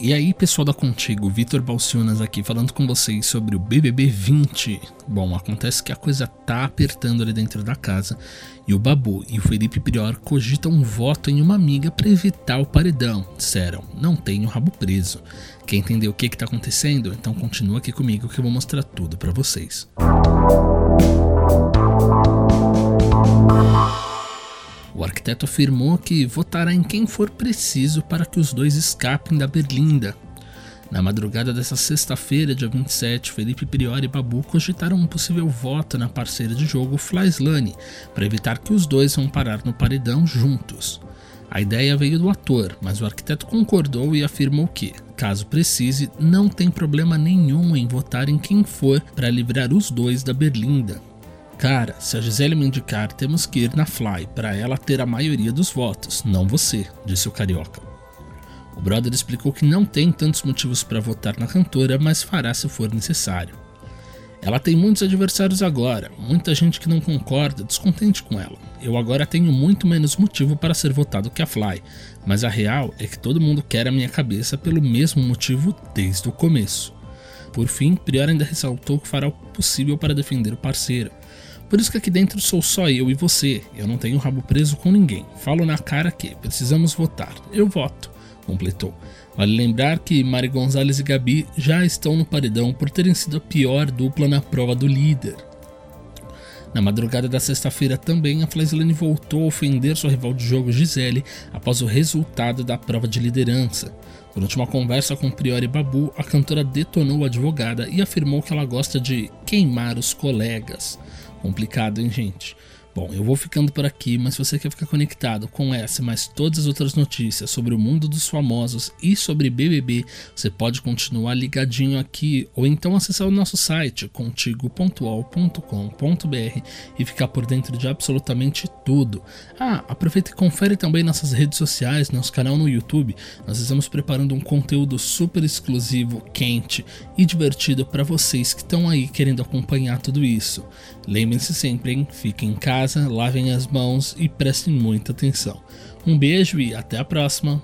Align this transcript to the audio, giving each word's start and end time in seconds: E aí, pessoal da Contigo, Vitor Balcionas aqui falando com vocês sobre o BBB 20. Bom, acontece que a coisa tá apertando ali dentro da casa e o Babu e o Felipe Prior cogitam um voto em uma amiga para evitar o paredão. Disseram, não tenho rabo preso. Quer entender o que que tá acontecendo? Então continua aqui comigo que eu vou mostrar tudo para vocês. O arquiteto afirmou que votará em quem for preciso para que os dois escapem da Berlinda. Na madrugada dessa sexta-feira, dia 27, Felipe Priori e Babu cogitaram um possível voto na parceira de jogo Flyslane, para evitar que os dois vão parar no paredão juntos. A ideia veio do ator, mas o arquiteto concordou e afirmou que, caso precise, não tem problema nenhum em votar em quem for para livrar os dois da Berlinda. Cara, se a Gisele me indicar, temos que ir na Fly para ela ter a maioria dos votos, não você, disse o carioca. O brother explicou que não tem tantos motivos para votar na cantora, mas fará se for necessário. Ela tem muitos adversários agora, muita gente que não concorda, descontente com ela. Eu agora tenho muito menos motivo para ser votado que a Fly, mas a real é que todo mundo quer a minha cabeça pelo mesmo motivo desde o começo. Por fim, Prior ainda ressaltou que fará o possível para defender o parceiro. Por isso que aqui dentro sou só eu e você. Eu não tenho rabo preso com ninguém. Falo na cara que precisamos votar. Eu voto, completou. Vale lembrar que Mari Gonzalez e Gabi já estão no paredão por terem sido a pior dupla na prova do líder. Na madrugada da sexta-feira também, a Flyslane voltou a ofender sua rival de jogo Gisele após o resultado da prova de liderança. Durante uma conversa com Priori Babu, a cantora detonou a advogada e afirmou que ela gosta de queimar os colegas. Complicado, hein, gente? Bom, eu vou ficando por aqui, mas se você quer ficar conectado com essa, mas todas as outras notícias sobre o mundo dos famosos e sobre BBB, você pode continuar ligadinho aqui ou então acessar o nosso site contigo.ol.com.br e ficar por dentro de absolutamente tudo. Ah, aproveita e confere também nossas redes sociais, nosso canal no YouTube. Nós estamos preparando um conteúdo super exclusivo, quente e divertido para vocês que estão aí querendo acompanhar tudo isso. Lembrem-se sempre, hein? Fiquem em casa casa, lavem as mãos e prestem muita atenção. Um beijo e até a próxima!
E 0.00 0.14
aí, 0.14 0.32
pessoal 0.32 0.64
da 0.64 0.72
Contigo, 0.72 1.28
Vitor 1.28 1.60
Balcionas 1.60 2.20
aqui 2.20 2.40
falando 2.44 2.72
com 2.72 2.86
vocês 2.86 3.26
sobre 3.26 3.56
o 3.56 3.58
BBB 3.58 4.06
20. 4.06 4.80
Bom, 5.08 5.34
acontece 5.34 5.82
que 5.82 5.90
a 5.90 5.96
coisa 5.96 6.24
tá 6.28 6.64
apertando 6.64 7.20
ali 7.20 7.32
dentro 7.32 7.64
da 7.64 7.74
casa 7.74 8.16
e 8.66 8.72
o 8.72 8.78
Babu 8.78 9.24
e 9.28 9.40
o 9.40 9.42
Felipe 9.42 9.80
Prior 9.80 10.14
cogitam 10.14 10.70
um 10.70 10.84
voto 10.84 11.30
em 11.30 11.42
uma 11.42 11.56
amiga 11.56 11.90
para 11.90 12.08
evitar 12.08 12.58
o 12.58 12.66
paredão. 12.66 13.26
Disseram, 13.36 13.82
não 14.00 14.14
tenho 14.14 14.48
rabo 14.48 14.70
preso. 14.70 15.20
Quer 15.66 15.76
entender 15.76 16.06
o 16.06 16.14
que 16.14 16.28
que 16.28 16.36
tá 16.36 16.44
acontecendo? 16.44 17.12
Então 17.12 17.34
continua 17.34 17.78
aqui 17.78 17.90
comigo 17.90 18.28
que 18.28 18.38
eu 18.38 18.44
vou 18.44 18.52
mostrar 18.52 18.84
tudo 18.84 19.18
para 19.18 19.32
vocês. 19.32 19.88
O 19.98 21.77
arquiteto 25.28 25.44
afirmou 25.44 25.98
que 25.98 26.24
votará 26.24 26.72
em 26.72 26.82
quem 26.82 27.06
for 27.06 27.28
preciso 27.28 28.02
para 28.02 28.24
que 28.24 28.40
os 28.40 28.52
dois 28.52 28.76
escapem 28.76 29.36
da 29.36 29.46
Berlinda. 29.46 30.16
Na 30.90 31.02
madrugada 31.02 31.52
dessa 31.52 31.76
sexta-feira, 31.76 32.54
dia 32.54 32.68
27, 32.68 33.32
Felipe 33.32 33.66
Priori 33.66 34.06
e 34.06 34.08
Babu 34.08 34.42
cogitaram 34.42 34.96
um 34.96 35.06
possível 35.06 35.46
voto 35.46 35.98
na 35.98 36.08
parceira 36.08 36.54
de 36.54 36.64
jogo 36.64 36.96
Flyslane, 36.96 37.74
para 38.14 38.24
evitar 38.24 38.58
que 38.58 38.72
os 38.72 38.86
dois 38.86 39.14
vão 39.14 39.28
parar 39.28 39.60
no 39.66 39.72
paredão 39.74 40.26
juntos. 40.26 40.98
A 41.50 41.60
ideia 41.60 41.96
veio 41.96 42.18
do 42.18 42.30
ator, 42.30 42.74
mas 42.80 43.02
o 43.02 43.04
arquiteto 43.04 43.44
concordou 43.44 44.16
e 44.16 44.24
afirmou 44.24 44.66
que, 44.66 44.94
caso 45.14 45.46
precise, 45.46 46.10
não 46.18 46.48
tem 46.48 46.70
problema 46.70 47.18
nenhum 47.18 47.76
em 47.76 47.86
votar 47.86 48.30
em 48.30 48.38
quem 48.38 48.64
for 48.64 49.00
para 49.14 49.30
livrar 49.30 49.74
os 49.74 49.90
dois 49.90 50.22
da 50.22 50.32
Berlinda. 50.32 51.02
Cara, 51.58 51.96
se 51.98 52.16
a 52.16 52.20
Gisele 52.20 52.54
me 52.54 52.64
indicar, 52.64 53.12
temos 53.12 53.44
que 53.44 53.58
ir 53.58 53.74
na 53.74 53.84
Fly 53.84 54.28
para 54.32 54.54
ela 54.54 54.78
ter 54.78 55.00
a 55.00 55.06
maioria 55.06 55.50
dos 55.50 55.72
votos, 55.72 56.22
não 56.22 56.46
você, 56.46 56.86
disse 57.04 57.26
o 57.26 57.32
carioca. 57.32 57.82
O 58.76 58.80
brother 58.80 59.12
explicou 59.12 59.52
que 59.52 59.66
não 59.66 59.84
tem 59.84 60.12
tantos 60.12 60.44
motivos 60.44 60.84
para 60.84 61.00
votar 61.00 61.36
na 61.36 61.48
cantora, 61.48 61.98
mas 61.98 62.22
fará 62.22 62.54
se 62.54 62.68
for 62.68 62.94
necessário. 62.94 63.56
Ela 64.40 64.60
tem 64.60 64.76
muitos 64.76 65.02
adversários 65.02 65.60
agora, 65.60 66.12
muita 66.16 66.54
gente 66.54 66.78
que 66.78 66.88
não 66.88 67.00
concorda, 67.00 67.64
descontente 67.64 68.22
com 68.22 68.38
ela. 68.40 68.56
Eu 68.80 68.96
agora 68.96 69.26
tenho 69.26 69.50
muito 69.50 69.84
menos 69.84 70.16
motivo 70.16 70.56
para 70.56 70.74
ser 70.74 70.92
votado 70.92 71.28
que 71.28 71.42
a 71.42 71.46
Fly, 71.46 71.82
mas 72.24 72.44
a 72.44 72.48
real 72.48 72.94
é 73.00 73.06
que 73.08 73.18
todo 73.18 73.40
mundo 73.40 73.64
quer 73.68 73.88
a 73.88 73.92
minha 73.92 74.08
cabeça 74.08 74.56
pelo 74.56 74.80
mesmo 74.80 75.20
motivo 75.24 75.74
desde 75.92 76.28
o 76.28 76.32
começo. 76.32 76.94
Por 77.52 77.66
fim, 77.66 77.96
Prior 77.96 78.28
ainda 78.28 78.44
ressaltou 78.44 79.00
que 79.00 79.08
fará 79.08 79.26
o 79.26 79.32
possível 79.32 79.98
para 79.98 80.14
defender 80.14 80.52
o 80.52 80.56
parceiro. 80.56 81.10
Por 81.68 81.78
isso 81.78 81.90
que 81.90 81.98
aqui 81.98 82.10
dentro 82.10 82.40
sou 82.40 82.62
só 82.62 82.88
eu 82.88 83.10
e 83.10 83.14
você. 83.14 83.62
Eu 83.76 83.86
não 83.86 83.98
tenho 83.98 84.18
rabo 84.18 84.42
preso 84.42 84.76
com 84.76 84.90
ninguém. 84.90 85.26
Falo 85.40 85.66
na 85.66 85.76
cara 85.76 86.10
que 86.10 86.34
precisamos 86.36 86.94
votar. 86.94 87.34
Eu 87.52 87.68
voto, 87.68 88.10
completou. 88.46 88.94
Vale 89.36 89.54
lembrar 89.54 89.98
que 89.98 90.24
Mari 90.24 90.48
Gonzalez 90.48 90.98
e 90.98 91.02
Gabi 91.02 91.46
já 91.56 91.84
estão 91.84 92.16
no 92.16 92.24
paredão 92.24 92.72
por 92.72 92.90
terem 92.90 93.14
sido 93.14 93.36
a 93.36 93.40
pior 93.40 93.90
dupla 93.90 94.26
na 94.26 94.40
prova 94.40 94.74
do 94.74 94.86
líder. 94.86 95.36
Na 96.74 96.82
madrugada 96.82 97.28
da 97.28 97.40
sexta-feira 97.40 97.96
também, 97.96 98.42
a 98.42 98.46
Flyslane 98.46 98.92
voltou 98.92 99.44
a 99.44 99.46
ofender 99.46 99.96
sua 99.96 100.10
rival 100.10 100.34
de 100.34 100.44
jogo 100.44 100.70
Gisele 100.70 101.24
após 101.52 101.80
o 101.80 101.86
resultado 101.86 102.62
da 102.62 102.76
prova 102.76 103.08
de 103.08 103.20
liderança. 103.20 103.94
Durante 104.34 104.56
uma 104.56 104.66
conversa 104.66 105.16
com 105.16 105.30
Priori 105.30 105.66
Babu, 105.66 106.12
a 106.16 106.22
cantora 106.22 106.62
detonou 106.62 107.24
a 107.24 107.26
advogada 107.26 107.88
e 107.88 108.02
afirmou 108.02 108.42
que 108.42 108.52
ela 108.52 108.64
gosta 108.64 109.00
de 109.00 109.30
queimar 109.46 109.98
os 109.98 110.12
colegas. 110.12 110.98
Complicado, 111.40 112.00
hein, 112.00 112.10
gente? 112.10 112.56
Bom, 112.98 113.10
eu 113.12 113.22
vou 113.22 113.36
ficando 113.36 113.70
por 113.70 113.86
aqui, 113.86 114.18
mas 114.18 114.34
se 114.34 114.44
você 114.44 114.58
quer 114.58 114.70
ficar 114.70 114.86
conectado 114.86 115.46
com 115.46 115.72
essa, 115.72 116.02
mas 116.02 116.26
todas 116.26 116.58
as 116.58 116.66
outras 116.66 116.96
notícias 116.96 117.48
sobre 117.48 117.72
o 117.72 117.78
mundo 117.78 118.08
dos 118.08 118.26
famosos 118.26 118.90
e 119.00 119.14
sobre 119.14 119.48
BBB, 119.48 120.04
você 120.34 120.50
pode 120.50 120.82
continuar 120.82 121.34
ligadinho 121.34 121.96
aqui 121.96 122.48
ou 122.56 122.66
então 122.66 122.96
acessar 122.96 123.28
o 123.28 123.30
nosso 123.30 123.56
site 123.56 124.08
contigo.ol.com.br 124.08 126.60
e 126.98 127.04
ficar 127.04 127.28
por 127.28 127.46
dentro 127.46 127.78
de 127.78 127.86
absolutamente 127.86 128.66
tudo. 128.84 129.22
Ah, 129.60 129.84
aproveita 129.88 130.32
e 130.32 130.34
confere 130.34 130.76
também 130.76 131.04
nossas 131.04 131.30
redes 131.30 131.56
sociais, 131.56 132.10
nosso 132.10 132.32
canal 132.32 132.58
no 132.58 132.68
YouTube. 132.68 133.14
Nós 133.46 133.60
estamos 133.60 133.86
preparando 133.86 134.34
um 134.34 134.40
conteúdo 134.40 134.98
super 134.98 135.44
exclusivo, 135.44 136.20
quente 136.32 136.84
e 137.16 137.24
divertido 137.24 137.86
para 137.86 138.02
vocês 138.02 138.52
que 138.52 138.62
estão 138.62 138.88
aí 138.88 139.06
querendo 139.06 139.40
acompanhar 139.40 140.00
tudo 140.00 140.24
isso. 140.24 140.64
Lembrem-se 141.06 141.54
sempre, 141.54 141.92
hein? 141.92 142.08
Fiquem 142.10 142.50
em 142.50 142.54
casa 142.54 142.87
casa, 142.88 143.06
lavem 143.06 143.52
as 143.52 143.66
mãos 143.66 144.16
e 144.18 144.28
prestem 144.28 144.72
muita 144.72 145.12
atenção. 145.12 145.60
Um 146.06 146.18
beijo 146.18 146.58
e 146.58 146.74
até 146.74 146.96
a 146.96 147.04
próxima! 147.04 147.62